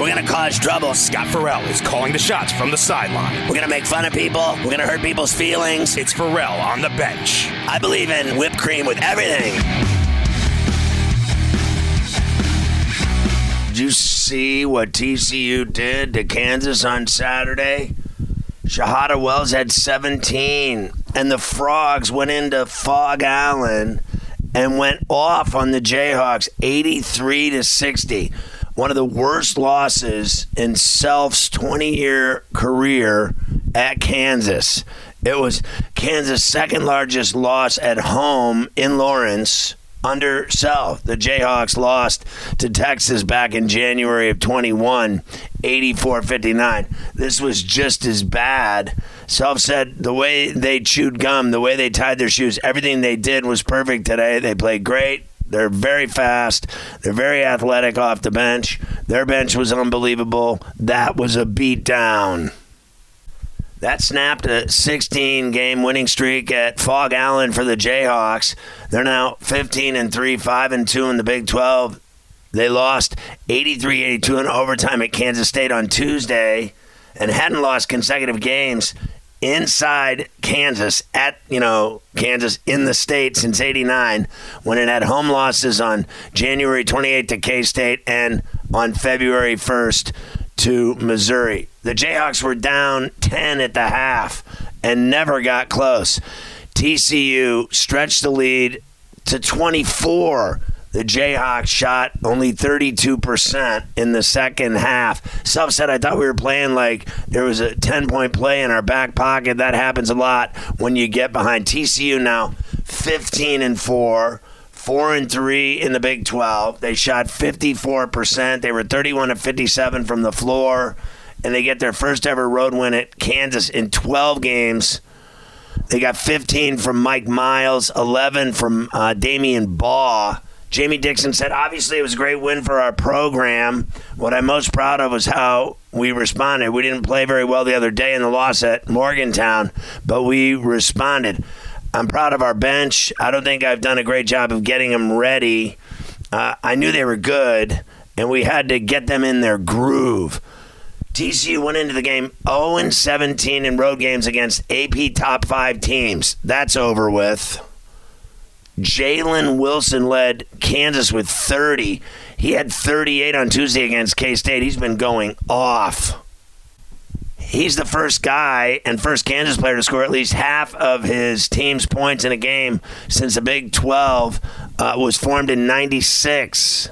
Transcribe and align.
We're 0.00 0.06
gonna 0.06 0.24
cause 0.24 0.56
trouble. 0.56 0.94
Scott 0.94 1.26
Farrell 1.26 1.60
is 1.62 1.80
calling 1.80 2.12
the 2.12 2.20
shots 2.20 2.52
from 2.52 2.70
the 2.70 2.76
sideline. 2.76 3.48
We're 3.48 3.56
gonna 3.56 3.66
make 3.66 3.84
fun 3.84 4.04
of 4.04 4.12
people. 4.12 4.56
We're 4.58 4.70
gonna 4.70 4.86
hurt 4.86 5.02
people's 5.02 5.32
feelings. 5.32 5.96
It's 5.96 6.12
Farrell 6.12 6.52
on 6.52 6.82
the 6.82 6.88
bench. 6.90 7.48
I 7.66 7.80
believe 7.80 8.08
in 8.08 8.36
whipped 8.36 8.58
cream 8.58 8.86
with 8.86 9.02
everything. 9.02 9.54
Did 13.66 13.78
you 13.78 13.90
see 13.90 14.64
what 14.64 14.92
TCU 14.92 15.64
did 15.64 16.14
to 16.14 16.22
Kansas 16.22 16.84
on 16.84 17.08
Saturday? 17.08 17.96
Shahada 18.66 19.20
Wells 19.20 19.50
had 19.50 19.72
17, 19.72 20.92
and 21.16 21.30
the 21.30 21.38
Frogs 21.38 22.12
went 22.12 22.30
into 22.30 22.66
Phog 22.66 23.24
Allen 23.24 24.00
and 24.54 24.78
went 24.78 25.04
off 25.08 25.56
on 25.56 25.72
the 25.72 25.80
Jayhawks 25.80 26.48
83 26.62 27.50
to 27.50 27.64
60 27.64 28.32
one 28.78 28.92
of 28.92 28.94
the 28.94 29.04
worst 29.04 29.58
losses 29.58 30.46
in 30.56 30.76
Self's 30.76 31.48
20 31.48 31.96
year 31.96 32.44
career 32.54 33.34
at 33.74 34.00
Kansas. 34.00 34.84
It 35.24 35.36
was 35.36 35.64
Kansas' 35.96 36.44
second 36.44 36.86
largest 36.86 37.34
loss 37.34 37.76
at 37.78 37.98
home 37.98 38.68
in 38.76 38.96
Lawrence 38.96 39.74
under 40.04 40.48
Self. 40.48 41.02
The 41.02 41.16
Jayhawks 41.16 41.76
lost 41.76 42.24
to 42.58 42.70
Texas 42.70 43.24
back 43.24 43.52
in 43.52 43.66
January 43.66 44.30
of 44.30 44.38
21, 44.38 45.22
84 45.64 46.22
59. 46.22 46.86
This 47.16 47.40
was 47.40 47.64
just 47.64 48.04
as 48.04 48.22
bad. 48.22 48.94
Self 49.26 49.58
said 49.58 49.98
the 49.98 50.14
way 50.14 50.52
they 50.52 50.78
chewed 50.78 51.18
gum, 51.18 51.50
the 51.50 51.58
way 51.58 51.74
they 51.74 51.90
tied 51.90 52.20
their 52.20 52.30
shoes, 52.30 52.60
everything 52.62 53.00
they 53.00 53.16
did 53.16 53.44
was 53.44 53.64
perfect 53.64 54.06
today. 54.06 54.38
They 54.38 54.54
played 54.54 54.84
great. 54.84 55.27
They're 55.48 55.70
very 55.70 56.06
fast. 56.06 56.66
They're 57.02 57.12
very 57.12 57.44
athletic 57.44 57.98
off 57.98 58.22
the 58.22 58.30
bench. 58.30 58.80
Their 59.06 59.24
bench 59.24 59.56
was 59.56 59.72
unbelievable. 59.72 60.60
That 60.78 61.16
was 61.16 61.36
a 61.36 61.46
beat 61.46 61.84
down. 61.84 62.52
That 63.80 64.02
snapped 64.02 64.44
a 64.46 64.68
16 64.68 65.52
game 65.52 65.82
winning 65.82 66.08
streak 66.08 66.50
at 66.50 66.80
Phog 66.80 67.12
Allen 67.12 67.52
for 67.52 67.64
the 67.64 67.76
Jayhawks. 67.76 68.56
They're 68.90 69.04
now 69.04 69.36
15 69.40 69.94
and 69.94 70.12
3, 70.12 70.36
5 70.36 70.72
and 70.72 70.88
2 70.88 71.10
in 71.10 71.16
the 71.16 71.22
Big 71.24 71.46
12. 71.46 72.00
They 72.50 72.68
lost 72.68 73.14
83 73.48 74.02
82 74.02 74.38
in 74.38 74.46
overtime 74.46 75.02
at 75.02 75.12
Kansas 75.12 75.48
State 75.48 75.70
on 75.70 75.86
Tuesday 75.86 76.72
and 77.14 77.30
hadn't 77.30 77.62
lost 77.62 77.88
consecutive 77.88 78.40
games 78.40 78.94
inside 79.40 80.28
Kansas 80.42 81.02
at 81.14 81.38
you 81.48 81.60
know 81.60 82.02
Kansas 82.16 82.58
in 82.66 82.84
the 82.84 82.94
state 82.94 83.36
since 83.36 83.60
89 83.60 84.26
when 84.64 84.78
it 84.78 84.88
had 84.88 85.04
home 85.04 85.28
losses 85.28 85.80
on 85.80 86.06
January 86.34 86.84
28th 86.84 87.28
to 87.28 87.38
K-State 87.38 88.02
and 88.06 88.42
on 88.72 88.94
February 88.94 89.54
1st 89.54 90.12
to 90.56 90.94
Missouri. 90.96 91.68
The 91.82 91.94
Jayhawks 91.94 92.42
were 92.42 92.56
down 92.56 93.10
10 93.20 93.60
at 93.60 93.74
the 93.74 93.88
half 93.88 94.42
and 94.82 95.08
never 95.08 95.40
got 95.40 95.68
close. 95.68 96.20
TCU 96.74 97.72
stretched 97.72 98.22
the 98.22 98.30
lead 98.30 98.82
to 99.24 99.38
24 99.38 100.60
the 100.92 101.04
Jayhawks 101.04 101.68
shot 101.68 102.12
only 102.24 102.52
32% 102.52 103.86
in 103.96 104.12
the 104.12 104.22
second 104.22 104.76
half. 104.76 105.46
Self 105.46 105.72
said, 105.72 105.90
I 105.90 105.98
thought 105.98 106.18
we 106.18 106.26
were 106.26 106.34
playing 106.34 106.74
like 106.74 107.06
there 107.26 107.44
was 107.44 107.60
a 107.60 107.74
10 107.74 108.08
point 108.08 108.32
play 108.32 108.62
in 108.62 108.70
our 108.70 108.82
back 108.82 109.14
pocket. 109.14 109.58
That 109.58 109.74
happens 109.74 110.10
a 110.10 110.14
lot 110.14 110.56
when 110.78 110.96
you 110.96 111.06
get 111.08 111.32
behind 111.32 111.66
TCU 111.66 112.20
now 112.20 112.54
15 112.84 113.62
and 113.62 113.80
4. 113.80 114.40
Four 114.72 115.14
and 115.14 115.30
three 115.30 115.78
in 115.78 115.92
the 115.92 116.00
Big 116.00 116.24
12. 116.24 116.80
They 116.80 116.94
shot 116.94 117.26
54%. 117.26 118.62
They 118.62 118.72
were 118.72 118.84
31 118.84 119.30
of 119.30 119.38
57 119.38 120.04
from 120.04 120.22
the 120.22 120.32
floor, 120.32 120.96
and 121.44 121.52
they 121.52 121.62
get 121.62 121.78
their 121.78 121.92
first 121.92 122.26
ever 122.26 122.48
road 122.48 122.72
win 122.72 122.94
at 122.94 123.18
Kansas 123.18 123.68
in 123.68 123.90
12 123.90 124.40
games. 124.40 125.02
They 125.90 126.00
got 126.00 126.16
15 126.16 126.78
from 126.78 127.02
Mike 127.02 127.28
Miles, 127.28 127.90
11 127.94 128.54
from 128.54 128.88
uh, 128.94 129.12
Damion 129.14 129.76
Baugh. 129.76 130.40
Jamie 130.70 130.98
Dixon 130.98 131.32
said, 131.32 131.50
obviously, 131.50 131.98
it 131.98 132.02
was 132.02 132.14
a 132.14 132.16
great 132.16 132.36
win 132.36 132.62
for 132.62 132.78
our 132.78 132.92
program. 132.92 133.88
What 134.16 134.34
I'm 134.34 134.46
most 134.46 134.72
proud 134.72 135.00
of 135.00 135.12
was 135.12 135.26
how 135.26 135.76
we 135.92 136.12
responded. 136.12 136.70
We 136.70 136.82
didn't 136.82 137.04
play 137.04 137.24
very 137.24 137.44
well 137.44 137.64
the 137.64 137.74
other 137.74 137.90
day 137.90 138.14
in 138.14 138.22
the 138.22 138.28
loss 138.28 138.62
at 138.62 138.88
Morgantown, 138.88 139.70
but 140.04 140.24
we 140.24 140.54
responded. 140.54 141.42
I'm 141.94 142.06
proud 142.06 142.34
of 142.34 142.42
our 142.42 142.54
bench. 142.54 143.12
I 143.18 143.30
don't 143.30 143.44
think 143.44 143.64
I've 143.64 143.80
done 143.80 143.96
a 143.96 144.04
great 144.04 144.26
job 144.26 144.52
of 144.52 144.62
getting 144.62 144.90
them 144.90 145.12
ready. 145.12 145.78
Uh, 146.30 146.54
I 146.62 146.74
knew 146.74 146.92
they 146.92 147.04
were 147.04 147.16
good, 147.16 147.82
and 148.16 148.28
we 148.28 148.42
had 148.44 148.68
to 148.68 148.78
get 148.78 149.06
them 149.06 149.24
in 149.24 149.40
their 149.40 149.56
groove. 149.56 150.40
TCU 151.14 151.64
went 151.64 151.78
into 151.78 151.94
the 151.94 152.02
game 152.02 152.32
0 152.46 152.90
17 152.90 153.64
in 153.64 153.76
road 153.78 153.98
games 153.98 154.26
against 154.26 154.62
AP 154.70 155.14
top 155.14 155.46
five 155.46 155.80
teams. 155.80 156.36
That's 156.44 156.76
over 156.76 157.10
with. 157.10 157.64
Jalen 158.82 159.58
Wilson 159.58 160.06
led 160.06 160.46
Kansas 160.60 161.12
with 161.12 161.28
30. 161.28 162.00
He 162.36 162.52
had 162.52 162.72
38 162.72 163.34
on 163.34 163.48
Tuesday 163.50 163.84
against 163.84 164.16
K 164.16 164.34
State. 164.34 164.62
He's 164.62 164.76
been 164.76 164.96
going 164.96 165.36
off. 165.48 166.22
He's 167.38 167.76
the 167.76 167.86
first 167.86 168.22
guy 168.22 168.80
and 168.84 169.00
first 169.00 169.24
Kansas 169.24 169.56
player 169.56 169.76
to 169.76 169.82
score 169.82 170.04
at 170.04 170.10
least 170.10 170.34
half 170.34 170.74
of 170.74 171.04
his 171.04 171.48
team's 171.48 171.86
points 171.86 172.24
in 172.24 172.30
a 172.30 172.36
game 172.36 172.82
since 173.08 173.36
the 173.36 173.40
Big 173.40 173.72
12 173.72 174.40
uh, 174.78 174.94
was 174.98 175.16
formed 175.16 175.48
in 175.48 175.66
96. 175.66 176.90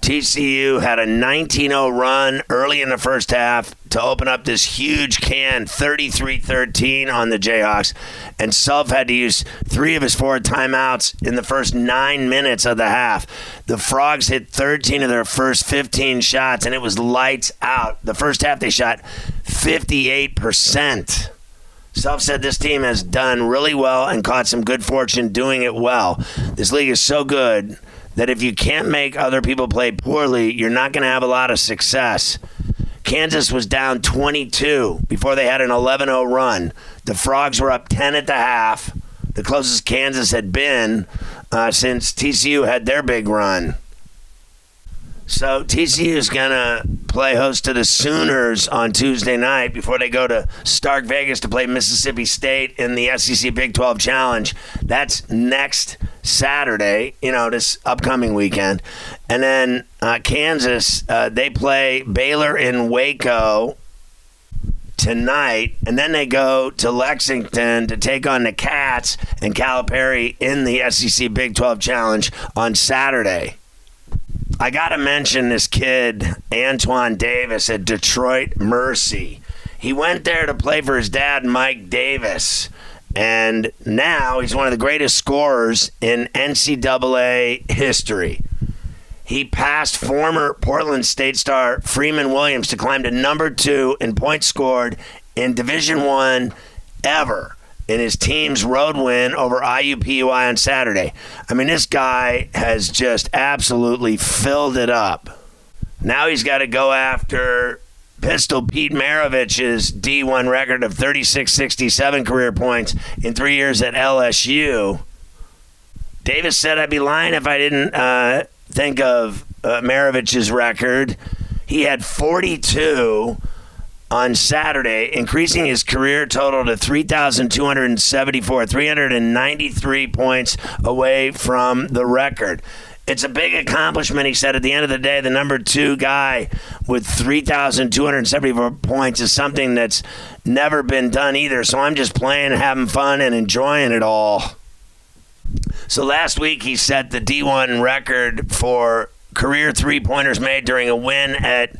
TCU 0.00 0.80
had 0.80 1.00
a 1.00 1.06
19 1.06 1.70
0 1.70 1.88
run 1.88 2.42
early 2.48 2.80
in 2.80 2.88
the 2.88 2.98
first 2.98 3.32
half 3.32 3.74
to 3.96 4.02
open 4.02 4.28
up 4.28 4.44
this 4.44 4.78
huge 4.78 5.22
can 5.22 5.64
33 5.64 6.38
13 6.38 7.08
on 7.08 7.30
the 7.30 7.38
Jayhawks. 7.38 7.94
And 8.38 8.54
Self 8.54 8.90
had 8.90 9.08
to 9.08 9.14
use 9.14 9.42
three 9.64 9.94
of 9.94 10.02
his 10.02 10.14
four 10.14 10.38
timeouts 10.38 11.26
in 11.26 11.34
the 11.34 11.42
first 11.42 11.74
nine 11.74 12.28
minutes 12.28 12.66
of 12.66 12.76
the 12.76 12.90
half. 12.90 13.26
The 13.64 13.78
Frogs 13.78 14.28
hit 14.28 14.50
13 14.50 15.02
of 15.02 15.08
their 15.08 15.24
first 15.24 15.64
15 15.64 16.20
shots, 16.20 16.66
and 16.66 16.74
it 16.74 16.82
was 16.82 16.98
lights 16.98 17.52
out. 17.62 18.04
The 18.04 18.12
first 18.12 18.42
half, 18.42 18.60
they 18.60 18.68
shot 18.68 19.00
58%. 19.44 21.30
Self 21.94 22.20
said 22.20 22.42
this 22.42 22.58
team 22.58 22.82
has 22.82 23.02
done 23.02 23.44
really 23.44 23.72
well 23.72 24.06
and 24.06 24.22
caught 24.22 24.46
some 24.46 24.62
good 24.62 24.84
fortune 24.84 25.32
doing 25.32 25.62
it 25.62 25.74
well. 25.74 26.22
This 26.52 26.70
league 26.70 26.90
is 26.90 27.00
so 27.00 27.24
good 27.24 27.78
that 28.14 28.28
if 28.28 28.42
you 28.42 28.54
can't 28.54 28.90
make 28.90 29.16
other 29.16 29.40
people 29.40 29.68
play 29.68 29.90
poorly, 29.92 30.52
you're 30.52 30.68
not 30.68 30.92
going 30.92 31.02
to 31.02 31.08
have 31.08 31.22
a 31.22 31.26
lot 31.26 31.50
of 31.50 31.58
success. 31.58 32.38
Kansas 33.06 33.52
was 33.52 33.66
down 33.66 34.02
22 34.02 35.00
before 35.08 35.36
they 35.36 35.46
had 35.46 35.60
an 35.60 35.70
11 35.70 36.08
0 36.08 36.24
run. 36.24 36.72
The 37.04 37.14
Frogs 37.14 37.60
were 37.60 37.70
up 37.70 37.88
10 37.88 38.16
at 38.16 38.26
the 38.26 38.34
half, 38.34 38.90
the 39.34 39.44
closest 39.44 39.84
Kansas 39.84 40.32
had 40.32 40.50
been 40.50 41.06
uh, 41.52 41.70
since 41.70 42.12
TCU 42.12 42.66
had 42.66 42.84
their 42.84 43.02
big 43.02 43.28
run. 43.28 43.76
So 45.28 45.62
TCU 45.62 46.16
is 46.16 46.30
going 46.30 46.50
to 46.50 46.88
play 47.08 47.34
host 47.34 47.64
to 47.64 47.72
the 47.72 47.84
Sooners 47.84 48.66
on 48.68 48.92
Tuesday 48.92 49.36
night 49.36 49.74
before 49.74 49.98
they 49.98 50.08
go 50.08 50.26
to 50.26 50.48
Stark 50.64 51.04
Vegas 51.04 51.40
to 51.40 51.48
play 51.48 51.66
Mississippi 51.66 52.24
State 52.24 52.74
in 52.78 52.94
the 52.94 53.16
SEC 53.18 53.52
Big 53.54 53.74
12 53.74 53.98
Challenge. 53.98 54.54
That's 54.82 55.28
next 55.28 55.96
Saturday, 56.26 57.14
you 57.22 57.32
know, 57.32 57.50
this 57.50 57.78
upcoming 57.84 58.34
weekend. 58.34 58.82
And 59.28 59.42
then 59.42 59.84
uh, 60.00 60.18
Kansas, 60.22 61.04
uh, 61.08 61.28
they 61.28 61.50
play 61.50 62.02
Baylor 62.02 62.56
in 62.56 62.88
Waco 62.88 63.76
tonight, 64.96 65.76
and 65.86 65.98
then 65.98 66.12
they 66.12 66.26
go 66.26 66.70
to 66.70 66.90
Lexington 66.90 67.86
to 67.86 67.96
take 67.96 68.26
on 68.26 68.44
the 68.44 68.52
Cats 68.52 69.16
and 69.40 69.54
Calipari 69.54 70.36
in 70.40 70.64
the 70.64 70.90
SEC 70.90 71.32
Big 71.32 71.54
12 71.54 71.78
Challenge 71.78 72.32
on 72.56 72.74
Saturday. 72.74 73.56
I 74.58 74.70
got 74.70 74.88
to 74.88 74.98
mention 74.98 75.48
this 75.48 75.66
kid, 75.66 76.24
Antoine 76.52 77.16
Davis 77.16 77.68
at 77.68 77.84
Detroit 77.84 78.56
Mercy. 78.56 79.40
He 79.78 79.92
went 79.92 80.24
there 80.24 80.46
to 80.46 80.54
play 80.54 80.80
for 80.80 80.96
his 80.96 81.10
dad, 81.10 81.44
Mike 81.44 81.90
Davis. 81.90 82.70
And 83.16 83.72
now 83.86 84.40
he's 84.40 84.54
one 84.54 84.66
of 84.66 84.72
the 84.72 84.76
greatest 84.76 85.16
scorers 85.16 85.90
in 86.02 86.28
NCAA 86.34 87.70
history. 87.70 88.42
He 89.24 89.42
passed 89.42 89.96
former 89.96 90.52
Portland 90.52 91.06
State 91.06 91.38
star 91.38 91.80
Freeman 91.80 92.30
Williams 92.30 92.68
to 92.68 92.76
climb 92.76 93.02
to 93.04 93.10
number 93.10 93.48
two 93.48 93.96
in 94.02 94.14
points 94.14 94.46
scored 94.46 94.98
in 95.34 95.54
Division 95.54 96.04
One 96.04 96.52
ever 97.02 97.56
in 97.88 98.00
his 98.00 98.16
team's 98.16 98.66
road 98.66 98.98
win 98.98 99.34
over 99.34 99.60
IUPUI 99.60 100.50
on 100.50 100.58
Saturday. 100.58 101.14
I 101.48 101.54
mean, 101.54 101.68
this 101.68 101.86
guy 101.86 102.50
has 102.54 102.90
just 102.90 103.30
absolutely 103.32 104.18
filled 104.18 104.76
it 104.76 104.90
up. 104.90 105.30
Now 106.02 106.28
he's 106.28 106.44
got 106.44 106.58
to 106.58 106.66
go 106.66 106.92
after 106.92 107.80
Pistol 108.20 108.62
Pete 108.62 108.92
Maravich's 108.92 109.92
D1 109.92 110.48
record 110.48 110.82
of 110.82 110.94
3667 110.94 112.24
career 112.24 112.52
points 112.52 112.94
in 113.22 113.34
three 113.34 113.56
years 113.56 113.82
at 113.82 113.94
LSU. 113.94 115.00
Davis 116.24 116.56
said 116.56 116.78
I'd 116.78 116.90
be 116.90 116.98
lying 116.98 117.34
if 117.34 117.46
I 117.46 117.58
didn't 117.58 117.94
uh, 117.94 118.44
think 118.68 119.00
of 119.00 119.44
uh, 119.62 119.80
Maravich's 119.80 120.50
record. 120.50 121.16
He 121.66 121.82
had 121.82 122.04
42 122.04 123.36
on 124.10 124.34
Saturday, 124.34 125.10
increasing 125.12 125.66
his 125.66 125.82
career 125.82 126.26
total 126.26 126.64
to 126.64 126.76
3,274, 126.76 128.66
393 128.66 130.06
points 130.08 130.56
away 130.84 131.30
from 131.32 131.88
the 131.88 132.06
record. 132.06 132.62
It's 133.06 133.22
a 133.22 133.28
big 133.28 133.54
accomplishment, 133.54 134.26
he 134.26 134.34
said. 134.34 134.56
At 134.56 134.62
the 134.62 134.72
end 134.72 134.82
of 134.82 134.90
the 134.90 134.98
day, 134.98 135.20
the 135.20 135.30
number 135.30 135.58
two 135.58 135.96
guy 135.96 136.48
with 136.88 137.06
3,274 137.06 138.70
points 138.72 139.20
is 139.20 139.30
something 139.30 139.76
that's 139.76 140.02
never 140.44 140.82
been 140.82 141.10
done 141.10 141.36
either. 141.36 141.62
So 141.62 141.78
I'm 141.78 141.94
just 141.94 142.14
playing, 142.14 142.52
having 142.52 142.88
fun, 142.88 143.20
and 143.20 143.34
enjoying 143.34 143.92
it 143.92 144.02
all. 144.02 144.42
So 145.86 146.04
last 146.04 146.40
week, 146.40 146.64
he 146.64 146.74
set 146.74 147.12
the 147.12 147.20
D1 147.20 147.80
record 147.80 148.52
for 148.52 149.10
career 149.34 149.70
three 149.70 150.00
pointers 150.00 150.40
made 150.40 150.64
during 150.64 150.88
a 150.88 150.96
win 150.96 151.36
at 151.36 151.76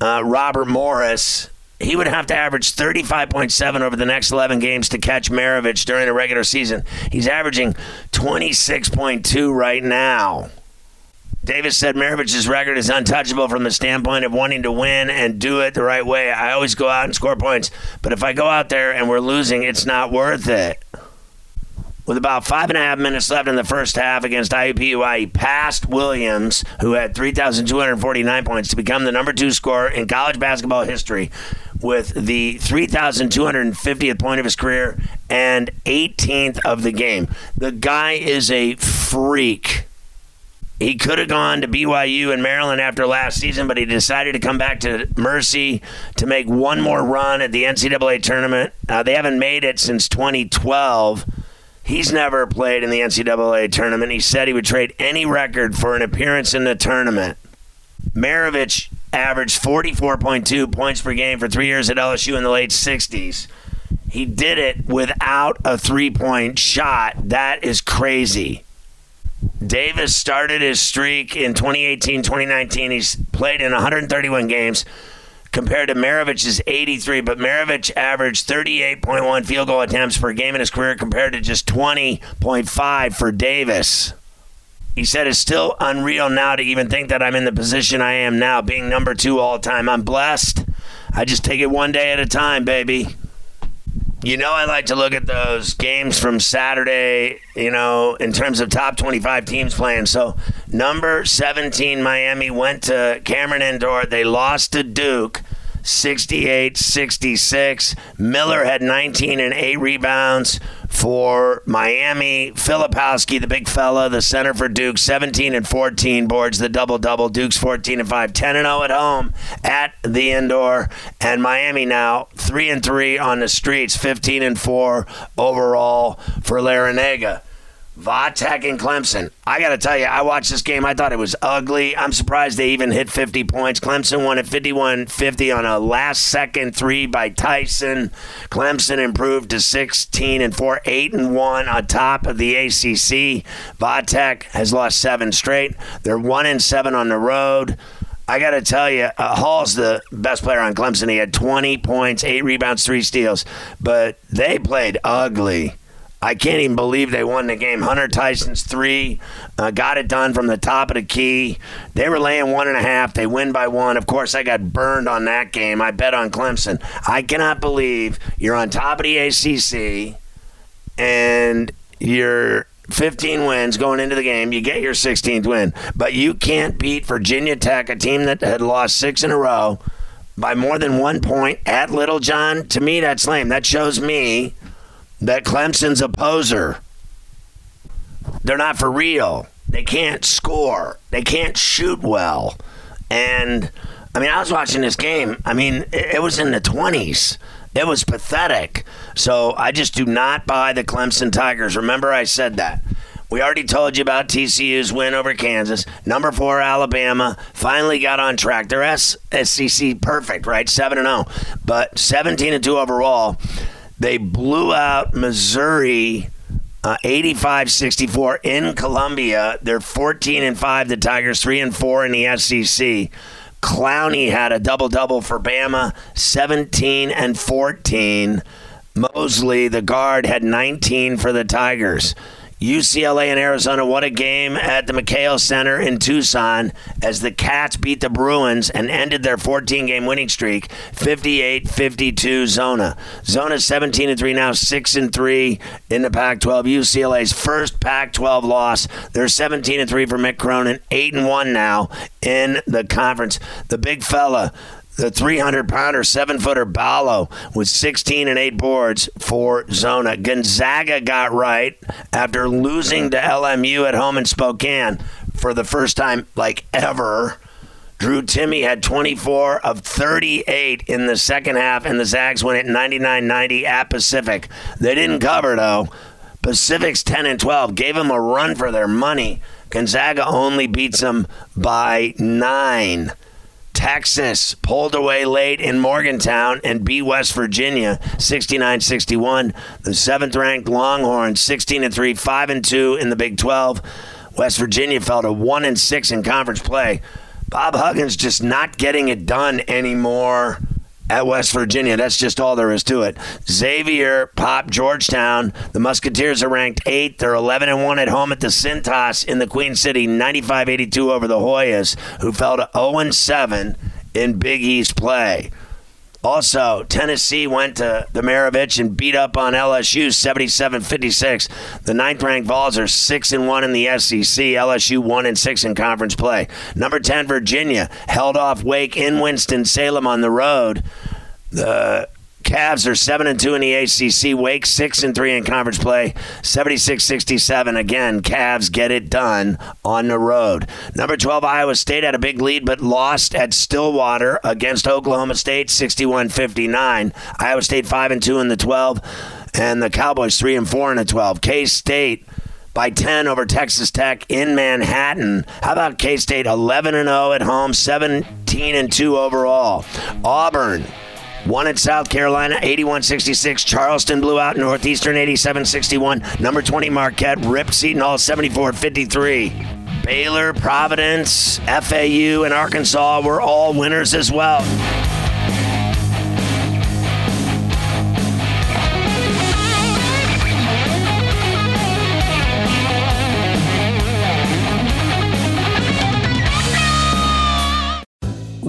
uh, 0.00 0.22
Robert 0.24 0.66
Morris 0.66 1.48
he 1.80 1.94
would 1.94 2.08
have 2.08 2.26
to 2.26 2.34
average 2.34 2.74
35.7 2.74 3.80
over 3.80 3.94
the 3.94 4.04
next 4.04 4.32
11 4.32 4.58
games 4.58 4.88
to 4.90 4.98
catch 4.98 5.30
Maravich 5.30 5.84
during 5.84 6.06
the 6.06 6.12
regular 6.12 6.42
season. 6.44 6.82
He's 7.12 7.28
averaging 7.28 7.74
26.2 8.12 9.54
right 9.54 9.82
now. 9.82 10.50
Davis 11.48 11.78
said 11.78 11.96
Maravich's 11.96 12.46
record 12.46 12.76
is 12.76 12.90
untouchable 12.90 13.48
from 13.48 13.64
the 13.64 13.70
standpoint 13.70 14.26
of 14.26 14.34
wanting 14.34 14.64
to 14.64 14.70
win 14.70 15.08
and 15.08 15.38
do 15.38 15.60
it 15.60 15.72
the 15.72 15.82
right 15.82 16.04
way. 16.04 16.30
I 16.30 16.52
always 16.52 16.74
go 16.74 16.90
out 16.90 17.06
and 17.06 17.14
score 17.14 17.36
points, 17.36 17.70
but 18.02 18.12
if 18.12 18.22
I 18.22 18.34
go 18.34 18.46
out 18.46 18.68
there 18.68 18.92
and 18.92 19.08
we're 19.08 19.18
losing, 19.20 19.62
it's 19.62 19.86
not 19.86 20.12
worth 20.12 20.46
it. 20.46 20.84
With 22.04 22.18
about 22.18 22.44
five 22.44 22.68
and 22.68 22.76
a 22.76 22.82
half 22.82 22.98
minutes 22.98 23.30
left 23.30 23.48
in 23.48 23.56
the 23.56 23.64
first 23.64 23.96
half 23.96 24.24
against 24.24 24.52
IUPUI, 24.52 25.20
he 25.20 25.26
passed 25.26 25.88
Williams, 25.88 26.64
who 26.82 26.92
had 26.92 27.14
3,249 27.14 28.44
points, 28.44 28.68
to 28.68 28.76
become 28.76 29.04
the 29.04 29.12
number 29.12 29.32
two 29.32 29.50
scorer 29.50 29.88
in 29.88 30.06
college 30.06 30.38
basketball 30.38 30.84
history 30.84 31.30
with 31.80 32.10
the 32.10 32.58
3,250th 32.58 34.18
point 34.18 34.38
of 34.38 34.44
his 34.44 34.54
career 34.54 35.00
and 35.30 35.70
18th 35.86 36.58
of 36.66 36.82
the 36.82 36.92
game. 36.92 37.26
The 37.56 37.72
guy 37.72 38.12
is 38.12 38.50
a 38.50 38.74
freak. 38.74 39.87
He 40.78 40.94
could 40.94 41.18
have 41.18 41.28
gone 41.28 41.60
to 41.60 41.68
BYU 41.68 42.32
in 42.32 42.40
Maryland 42.40 42.80
after 42.80 43.04
last 43.06 43.40
season, 43.40 43.66
but 43.66 43.76
he 43.76 43.84
decided 43.84 44.32
to 44.34 44.38
come 44.38 44.58
back 44.58 44.78
to 44.80 45.08
Mercy 45.16 45.82
to 46.16 46.26
make 46.26 46.46
one 46.46 46.80
more 46.80 47.02
run 47.02 47.40
at 47.40 47.50
the 47.50 47.64
NCAA 47.64 48.22
tournament. 48.22 48.72
Uh, 48.88 49.02
they 49.02 49.14
haven't 49.14 49.40
made 49.40 49.64
it 49.64 49.80
since 49.80 50.08
2012. 50.08 51.24
He's 51.82 52.12
never 52.12 52.46
played 52.46 52.84
in 52.84 52.90
the 52.90 53.00
NCAA 53.00 53.72
tournament. 53.72 54.12
He 54.12 54.20
said 54.20 54.46
he 54.46 54.54
would 54.54 54.66
trade 54.66 54.94
any 55.00 55.26
record 55.26 55.76
for 55.76 55.96
an 55.96 56.02
appearance 56.02 56.54
in 56.54 56.64
the 56.64 56.76
tournament. 56.76 57.38
Maravich 58.14 58.88
averaged 59.12 59.60
44.2 59.60 60.70
points 60.70 61.00
per 61.00 61.14
game 61.14 61.40
for 61.40 61.48
three 61.48 61.66
years 61.66 61.90
at 61.90 61.96
LSU 61.96 62.36
in 62.36 62.44
the 62.44 62.50
late 62.50 62.70
60s. 62.70 63.48
He 64.10 64.24
did 64.26 64.58
it 64.58 64.86
without 64.86 65.58
a 65.64 65.76
three 65.76 66.10
point 66.10 66.58
shot. 66.58 67.14
That 67.28 67.64
is 67.64 67.80
crazy. 67.80 68.64
Davis 69.64 70.14
started 70.14 70.62
his 70.62 70.80
streak 70.80 71.36
in 71.36 71.54
2018 71.54 72.22
2019. 72.22 72.90
He's 72.90 73.16
played 73.32 73.60
in 73.60 73.72
131 73.72 74.46
games 74.46 74.84
compared 75.52 75.88
to 75.88 75.94
Maravich's 75.94 76.60
83, 76.66 77.20
but 77.20 77.38
Maravich 77.38 77.94
averaged 77.96 78.48
38.1 78.48 79.46
field 79.46 79.68
goal 79.68 79.80
attempts 79.80 80.18
per 80.18 80.32
game 80.32 80.54
in 80.54 80.60
his 80.60 80.70
career 80.70 80.94
compared 80.94 81.32
to 81.32 81.40
just 81.40 81.66
20.5 81.66 83.16
for 83.16 83.32
Davis. 83.32 84.12
He 84.94 85.04
said 85.04 85.26
it's 85.26 85.38
still 85.38 85.76
unreal 85.78 86.28
now 86.28 86.56
to 86.56 86.62
even 86.62 86.88
think 86.88 87.08
that 87.08 87.22
I'm 87.22 87.36
in 87.36 87.44
the 87.44 87.52
position 87.52 88.00
I 88.02 88.14
am 88.14 88.38
now, 88.38 88.60
being 88.60 88.88
number 88.88 89.14
two 89.14 89.38
all 89.38 89.58
time. 89.58 89.88
I'm 89.88 90.02
blessed. 90.02 90.64
I 91.12 91.24
just 91.24 91.44
take 91.44 91.60
it 91.60 91.70
one 91.70 91.92
day 91.92 92.12
at 92.12 92.20
a 92.20 92.26
time, 92.26 92.64
baby. 92.64 93.16
You 94.22 94.36
know, 94.36 94.50
I 94.50 94.64
like 94.64 94.86
to 94.86 94.96
look 94.96 95.12
at 95.12 95.26
those 95.26 95.74
games 95.74 96.18
from 96.18 96.40
Saturday, 96.40 97.40
you 97.54 97.70
know, 97.70 98.16
in 98.16 98.32
terms 98.32 98.58
of 98.58 98.68
top 98.68 98.96
25 98.96 99.44
teams 99.44 99.74
playing. 99.74 100.06
So, 100.06 100.36
number 100.66 101.24
17, 101.24 102.02
Miami 102.02 102.50
went 102.50 102.82
to 102.84 103.22
Cameron 103.24 103.62
Indoor. 103.62 104.06
They 104.06 104.24
lost 104.24 104.72
to 104.72 104.82
Duke. 104.82 105.42
68 105.84 106.76
66. 106.76 107.94
Miller 108.18 108.64
had 108.64 108.82
19 108.82 109.38
and 109.38 109.54
8 109.54 109.78
rebounds 109.78 110.58
for 110.98 111.62
Miami. 111.64 112.50
Filipowski, 112.52 113.40
the 113.40 113.46
big 113.46 113.68
fella, 113.68 114.08
the 114.08 114.20
center 114.20 114.52
for 114.52 114.68
Duke, 114.68 114.98
17 114.98 115.54
and 115.54 115.66
14 115.66 116.26
boards, 116.26 116.58
the 116.58 116.68
double 116.68 116.98
double. 116.98 117.28
Duke's 117.28 117.56
14 117.56 118.00
and 118.00 118.08
5, 118.08 118.32
10 118.32 118.56
and 118.56 118.66
0 118.66 118.82
at 118.82 118.90
home 118.90 119.32
at 119.62 119.94
the 120.02 120.32
indoor. 120.32 120.90
And 121.20 121.40
Miami 121.40 121.84
now 121.84 122.28
3 122.34 122.68
and 122.70 122.82
3 122.82 123.16
on 123.16 123.38
the 123.38 123.48
streets, 123.48 123.96
15 123.96 124.42
and 124.42 124.58
4 124.58 125.06
overall 125.36 126.14
for 126.42 126.58
Larrañaga. 126.58 127.42
Vatech 127.98 128.68
and 128.68 128.78
Clemson. 128.78 129.30
I 129.44 129.58
got 129.60 129.70
to 129.70 129.78
tell 129.78 129.98
you, 129.98 130.04
I 130.04 130.22
watched 130.22 130.50
this 130.50 130.62
game. 130.62 130.86
I 130.86 130.94
thought 130.94 131.12
it 131.12 131.18
was 131.18 131.34
ugly. 131.42 131.96
I'm 131.96 132.12
surprised 132.12 132.56
they 132.56 132.70
even 132.70 132.92
hit 132.92 133.10
50 133.10 133.42
points. 133.44 133.80
Clemson 133.80 134.24
won 134.24 134.38
at 134.38 134.46
51 134.46 135.06
50 135.06 135.50
on 135.50 135.66
a 135.66 135.80
last 135.80 136.22
second 136.28 136.76
three 136.76 137.06
by 137.06 137.28
Tyson. 137.28 138.10
Clemson 138.50 138.98
improved 138.98 139.50
to 139.50 139.60
16 139.60 140.40
and 140.40 140.54
4, 140.54 140.80
8 140.84 141.12
and 141.12 141.34
1 141.34 141.68
on 141.68 141.86
top 141.86 142.26
of 142.26 142.38
the 142.38 142.54
ACC. 142.54 143.44
Vatech 143.78 144.44
has 144.44 144.72
lost 144.72 145.00
seven 145.00 145.32
straight. 145.32 145.74
They're 146.04 146.18
1 146.18 146.46
and 146.46 146.62
7 146.62 146.94
on 146.94 147.08
the 147.08 147.18
road. 147.18 147.76
I 148.28 148.38
got 148.38 148.50
to 148.50 148.62
tell 148.62 148.90
you, 148.90 149.08
uh, 149.16 149.36
Hall's 149.36 149.74
the 149.74 150.02
best 150.12 150.42
player 150.42 150.60
on 150.60 150.74
Clemson. 150.74 151.08
He 151.10 151.16
had 151.16 151.32
20 151.32 151.78
points, 151.78 152.22
8 152.22 152.44
rebounds, 152.44 152.84
3 152.84 153.02
steals, 153.02 153.44
but 153.80 154.20
they 154.30 154.58
played 154.58 154.98
ugly. 155.02 155.74
I 156.20 156.34
can't 156.34 156.60
even 156.60 156.74
believe 156.74 157.10
they 157.12 157.22
won 157.22 157.46
the 157.46 157.54
game. 157.54 157.82
Hunter 157.82 158.08
Tyson's 158.08 158.64
three 158.64 159.20
uh, 159.56 159.70
got 159.70 159.98
it 159.98 160.08
done 160.08 160.34
from 160.34 160.48
the 160.48 160.56
top 160.56 160.90
of 160.90 160.96
the 160.96 161.02
key. 161.02 161.58
They 161.94 162.08
were 162.08 162.18
laying 162.18 162.50
one 162.50 162.66
and 162.66 162.76
a 162.76 162.82
half. 162.82 163.14
They 163.14 163.26
win 163.26 163.52
by 163.52 163.68
one. 163.68 163.96
Of 163.96 164.06
course, 164.06 164.34
I 164.34 164.42
got 164.42 164.72
burned 164.72 165.08
on 165.08 165.26
that 165.26 165.52
game. 165.52 165.80
I 165.80 165.92
bet 165.92 166.14
on 166.14 166.30
Clemson. 166.30 166.82
I 167.06 167.22
cannot 167.22 167.60
believe 167.60 168.18
you're 168.36 168.56
on 168.56 168.68
top 168.68 168.98
of 168.98 169.04
the 169.04 169.18
ACC 169.18 170.18
and 170.98 171.70
you're 172.00 172.66
15 172.90 173.46
wins 173.46 173.76
going 173.76 174.00
into 174.00 174.16
the 174.16 174.22
game. 174.22 174.52
You 174.52 174.60
get 174.60 174.80
your 174.80 174.94
16th 174.94 175.46
win, 175.46 175.72
but 175.94 176.14
you 176.14 176.34
can't 176.34 176.78
beat 176.78 177.06
Virginia 177.06 177.54
Tech, 177.54 177.88
a 177.88 177.96
team 177.96 178.24
that 178.24 178.40
had 178.40 178.60
lost 178.60 178.96
six 178.96 179.22
in 179.22 179.30
a 179.30 179.36
row, 179.36 179.78
by 180.36 180.54
more 180.54 180.78
than 180.78 180.98
one 180.98 181.20
point 181.20 181.60
at 181.66 181.90
Littlejohn. 181.90 182.68
To 182.68 182.80
me, 182.80 183.00
that's 183.00 183.26
lame. 183.26 183.48
That 183.48 183.66
shows 183.66 184.00
me 184.00 184.54
that 185.20 185.44
Clemson's 185.44 186.00
a 186.00 186.08
poser. 186.08 186.78
They're 188.42 188.56
not 188.56 188.78
for 188.78 188.90
real. 188.90 189.46
They 189.68 189.82
can't 189.82 190.24
score. 190.24 190.98
They 191.10 191.22
can't 191.22 191.56
shoot 191.56 192.00
well. 192.00 192.56
And 193.10 193.70
I 194.14 194.20
mean, 194.20 194.30
I 194.30 194.40
was 194.40 194.52
watching 194.52 194.80
this 194.80 194.96
game. 194.96 195.42
I 195.44 195.54
mean, 195.54 195.84
it 195.92 196.22
was 196.22 196.38
in 196.38 196.50
the 196.50 196.60
20s. 196.60 197.38
It 197.74 197.86
was 197.86 198.04
pathetic. 198.04 198.84
So 199.14 199.54
I 199.56 199.72
just 199.72 199.94
do 199.94 200.04
not 200.04 200.46
buy 200.46 200.72
the 200.72 200.84
Clemson 200.84 201.30
Tigers. 201.30 201.76
Remember, 201.76 202.12
I 202.12 202.24
said 202.24 202.56
that. 202.56 202.82
We 203.30 203.42
already 203.42 203.64
told 203.64 203.98
you 203.98 204.02
about 204.02 204.28
TCU's 204.28 204.90
win 204.90 205.12
over 205.12 205.34
Kansas. 205.34 205.84
Number 206.06 206.32
four, 206.32 206.62
Alabama 206.62 207.36
finally 207.52 207.98
got 207.98 208.20
on 208.20 208.38
track. 208.38 208.70
They're 208.70 208.96
SEC 208.96 210.00
perfect, 210.00 210.46
right? 210.46 210.66
7 210.66 210.96
and 210.96 211.06
0, 211.06 211.26
but 211.62 211.98
17 211.98 212.54
and 212.54 212.64
2 212.64 212.78
overall. 212.78 213.36
They 213.98 214.18
blew 214.18 214.72
out 214.72 215.14
Missouri 215.14 216.30
Uh, 216.84 216.96
85-64 217.04 218.38
in 218.44 218.72
Columbia. 218.74 219.58
They're 219.60 219.80
14 219.80 220.44
and 220.44 220.56
5 220.56 220.88
the 220.88 220.96
Tigers, 220.96 221.42
3 221.42 221.60
and 221.60 221.76
4 221.76 222.06
in 222.06 222.12
the 222.12 222.36
SEC. 222.38 223.10
Clowney 223.60 224.30
had 224.30 224.52
a 224.52 224.60
double 224.60 224.88
double 224.88 225.20
for 225.20 225.40
Bama, 225.40 225.92
17 226.14 227.10
and 227.10 227.36
14. 227.36 228.42
Mosley, 228.94 229.66
the 229.66 229.82
guard, 229.82 230.24
had 230.24 230.44
19 230.44 231.16
for 231.16 231.32
the 231.32 231.44
Tigers. 231.44 232.14
UCLA 232.60 233.26
and 233.26 233.38
Arizona, 233.38 233.86
what 233.86 234.02
a 234.02 234.10
game 234.10 234.56
at 234.56 234.88
the 234.88 234.92
McKale 234.92 235.38
Center 235.38 235.80
in 235.80 235.98
Tucson 235.98 236.72
as 237.00 237.20
the 237.20 237.30
Cats 237.30 237.76
beat 237.76 238.00
the 238.00 238.10
Bruins 238.10 238.68
and 238.68 238.90
ended 238.90 239.22
their 239.22 239.36
14 239.36 239.86
game 239.86 240.06
winning 240.06 240.28
streak 240.28 240.70
58 240.92 241.68
52 241.68 242.48
Zona. 242.48 242.96
Zona 243.24 243.60
17 243.60 244.10
and 244.10 244.18
3 244.18 244.32
now, 244.32 244.52
6 244.52 244.96
and 244.96 245.12
3 245.12 245.60
in 245.88 246.02
the 246.02 246.10
Pac 246.10 246.40
12. 246.40 246.66
UCLA's 246.66 247.32
first 247.32 247.78
Pac 247.78 248.12
12 248.12 248.44
loss. 248.44 248.88
They're 249.12 249.28
17 249.28 249.78
and 249.78 249.88
3 249.88 250.06
for 250.06 250.18
Mick 250.18 250.36
Cronin, 250.36 250.80
8 250.90 251.14
and 251.14 251.28
1 251.28 251.52
now 251.52 251.90
in 252.20 252.60
the 252.66 252.82
conference. 252.82 253.38
The 253.68 253.78
big 253.78 254.02
fella, 254.02 254.52
the 254.98 255.12
300 255.12 255.68
pounder, 255.68 256.02
seven 256.02 256.40
footer 256.40 256.64
Ballo 256.64 257.30
with 257.54 257.68
16 257.68 258.26
and 258.26 258.38
8 258.38 258.56
boards 258.58 259.08
for 259.16 259.64
Zona. 259.70 260.16
Gonzaga 260.16 261.00
got 261.00 261.32
right 261.32 261.78
after 262.12 262.48
losing 262.48 263.08
to 263.10 263.16
LMU 263.16 263.86
at 263.86 263.94
home 263.94 264.18
in 264.18 264.24
Spokane 264.24 264.98
for 265.34 265.54
the 265.54 265.62
first 265.62 265.96
time, 265.96 266.26
like 266.34 266.64
ever. 266.74 267.38
Drew 267.98 268.22
Timme 268.22 268.62
had 268.62 268.82
24 268.82 269.64
of 269.64 269.80
38 269.80 270.82
in 270.88 271.06
the 271.06 271.16
second 271.16 271.56
half, 271.56 271.84
and 271.86 271.98
the 271.98 272.04
Zags 272.04 272.42
win 272.42 272.56
at 272.56 272.66
99 272.66 273.26
90 273.26 273.66
at 273.66 273.90
Pacific. 273.90 274.48
They 274.80 274.96
didn't 274.96 275.20
cover, 275.20 275.54
though. 275.54 275.88
Pacific's 276.42 277.04
10 277.04 277.24
and 277.26 277.38
12 277.38 277.76
gave 277.76 277.94
them 277.94 278.10
a 278.10 278.20
run 278.20 278.56
for 278.56 278.72
their 278.72 278.88
money. 278.88 279.42
Gonzaga 279.70 280.26
only 280.26 280.66
beats 280.66 281.00
them 281.00 281.28
by 281.56 282.14
nine. 282.18 283.12
Texas 283.78 284.54
pulled 284.54 284.96
away 284.96 285.24
late 285.24 285.60
in 285.60 285.78
Morgantown 285.78 286.60
and 286.64 286.84
beat 286.84 287.02
West 287.02 287.32
Virginia 287.32 288.00
69 288.18 288.80
61. 288.80 289.54
The 289.82 289.94
seventh 289.94 290.34
ranked 290.34 290.68
Longhorns 290.68 291.40
16 291.40 291.84
and 291.84 291.94
3, 291.94 292.14
5 292.14 292.50
and 292.50 292.64
2 292.64 292.96
in 292.96 293.08
the 293.08 293.14
Big 293.14 293.36
12. 293.36 293.80
West 294.36 294.58
Virginia 294.58 295.00
fell 295.00 295.22
to 295.22 295.32
1 295.32 295.64
and 295.64 295.78
6 295.78 296.10
in 296.10 296.24
conference 296.24 296.58
play. 296.58 297.02
Bob 297.48 297.76
Huggins 297.76 298.16
just 298.16 298.42
not 298.42 298.78
getting 298.78 299.10
it 299.10 299.26
done 299.26 299.62
anymore 299.68 300.58
at 301.10 301.26
West 301.26 301.52
Virginia. 301.52 301.96
That's 301.96 302.16
just 302.16 302.40
all 302.40 302.56
there 302.56 302.72
is 302.72 302.84
to 302.84 303.02
it. 303.02 303.16
Xavier 303.50 304.26
popped 304.36 304.70
Georgetown. 304.70 305.52
The 305.72 305.80
Musketeers 305.80 306.42
are 306.42 306.48
ranked 306.48 306.80
eighth. 306.86 307.18
They're 307.18 307.34
11 307.34 307.68
and 307.68 307.84
1 307.84 307.98
at 307.98 308.08
home 308.08 308.32
at 308.32 308.40
the 308.40 308.48
Cintas 308.48 309.24
in 309.24 309.38
the 309.38 309.46
Queen 309.46 309.74
City, 309.74 310.06
95 310.06 310.68
82 310.68 311.12
over 311.12 311.26
the 311.26 311.38
Hoyas, 311.38 311.98
who 312.20 312.32
fell 312.32 312.56
to 312.56 312.68
0 312.74 313.10
7 313.10 313.76
in 314.14 314.38
Big 314.38 314.62
East 314.62 314.96
play. 314.96 315.50
Also, 316.24 316.82
Tennessee 316.88 317.46
went 317.46 317.76
to 317.76 318.06
the 318.12 318.22
Maravich 318.22 318.80
and 318.80 318.96
beat 318.96 319.14
up 319.14 319.36
on 319.36 319.52
LSU 319.52 320.08
77-56. 320.08 321.82
The 321.82 321.94
ninth 321.94 322.22
ranked 322.22 322.48
Vols 322.48 322.76
are 322.76 322.88
6 322.88 323.32
and 323.32 323.46
1 323.46 323.64
in 323.64 323.72
the 323.72 323.86
SEC. 323.98 324.44
LSU 324.44 324.98
1 324.98 325.26
and 325.26 325.38
6 325.38 325.64
in 325.64 325.74
conference 325.76 326.16
play. 326.16 326.48
Number 326.74 326.98
10 326.98 327.28
Virginia 327.28 327.88
held 328.08 328.36
off 328.36 328.64
Wake 328.64 328.96
in 328.96 329.20
Winston-Salem 329.20 330.06
on 330.08 330.20
the 330.20 330.30
road. 330.30 330.82
The 331.50 332.08
Cavs 332.48 332.90
are 332.90 332.94
7 332.94 333.26
and 333.26 333.38
2 333.38 333.56
in 333.56 333.60
the 333.60 333.74
ACC. 333.74 334.34
Wake 334.34 334.64
6 334.64 335.02
and 335.02 335.14
3 335.14 335.36
in 335.36 335.44
conference 335.44 335.76
play. 335.76 336.14
76-67 336.40 337.78
again. 337.78 338.22
Cavs 338.22 338.72
get 338.72 338.90
it 338.90 339.10
done 339.10 339.58
on 339.84 340.08
the 340.08 340.18
road. 340.18 340.66
Number 340.94 341.18
12 341.18 341.44
Iowa 341.44 341.76
State 341.76 342.04
had 342.04 342.14
a 342.14 342.18
big 342.18 342.40
lead 342.40 342.64
but 342.64 342.80
lost 342.80 343.34
at 343.34 343.52
Stillwater 343.52 344.40
against 344.42 344.88
Oklahoma 344.88 345.34
State 345.34 345.68
61-59. 345.68 347.12
Iowa 347.38 347.60
State 347.60 347.86
5 347.86 348.12
and 348.12 348.22
2 348.22 348.38
in 348.38 348.48
the 348.48 348.56
12 348.56 349.02
and 349.52 349.82
the 349.82 349.90
Cowboys 349.90 350.38
3 350.38 350.56
and 350.56 350.66
4 350.66 350.92
in 350.92 350.96
the 350.96 351.04
12. 351.04 351.42
K-State 351.42 352.24
by 352.72 352.88
10 352.88 353.28
over 353.28 353.44
Texas 353.44 353.90
Tech 353.90 354.24
in 354.30 354.54
Manhattan. 354.54 355.44
How 355.62 355.72
about 355.72 355.98
K-State 355.98 356.46
11 356.46 356.94
and 356.94 357.08
0 357.08 357.32
at 357.32 357.42
home, 357.42 357.74
17 357.74 358.74
and 358.74 358.90
2 358.90 359.18
overall. 359.18 359.84
Auburn 360.24 360.86
one 361.44 361.66
at 361.66 361.78
South 361.78 362.08
Carolina, 362.08 362.58
81 362.62 363.02
66. 363.02 363.64
Charleston 363.64 364.20
blew 364.20 364.38
out 364.38 364.56
Northeastern, 364.56 365.16
87 365.16 365.64
61. 365.64 366.22
Number 366.40 366.62
20, 366.62 366.90
Marquette 366.90 367.38
ripped 367.44 367.74
Seton 367.74 368.02
Hall, 368.02 368.18
74 368.18 368.72
53. 368.72 369.66
Baylor, 370.04 370.54
Providence, 370.54 371.58
FAU, 371.58 372.44
and 372.44 372.54
Arkansas 372.54 373.20
were 373.24 373.40
all 373.40 373.74
winners 373.74 374.14
as 374.14 374.32
well. 374.32 374.62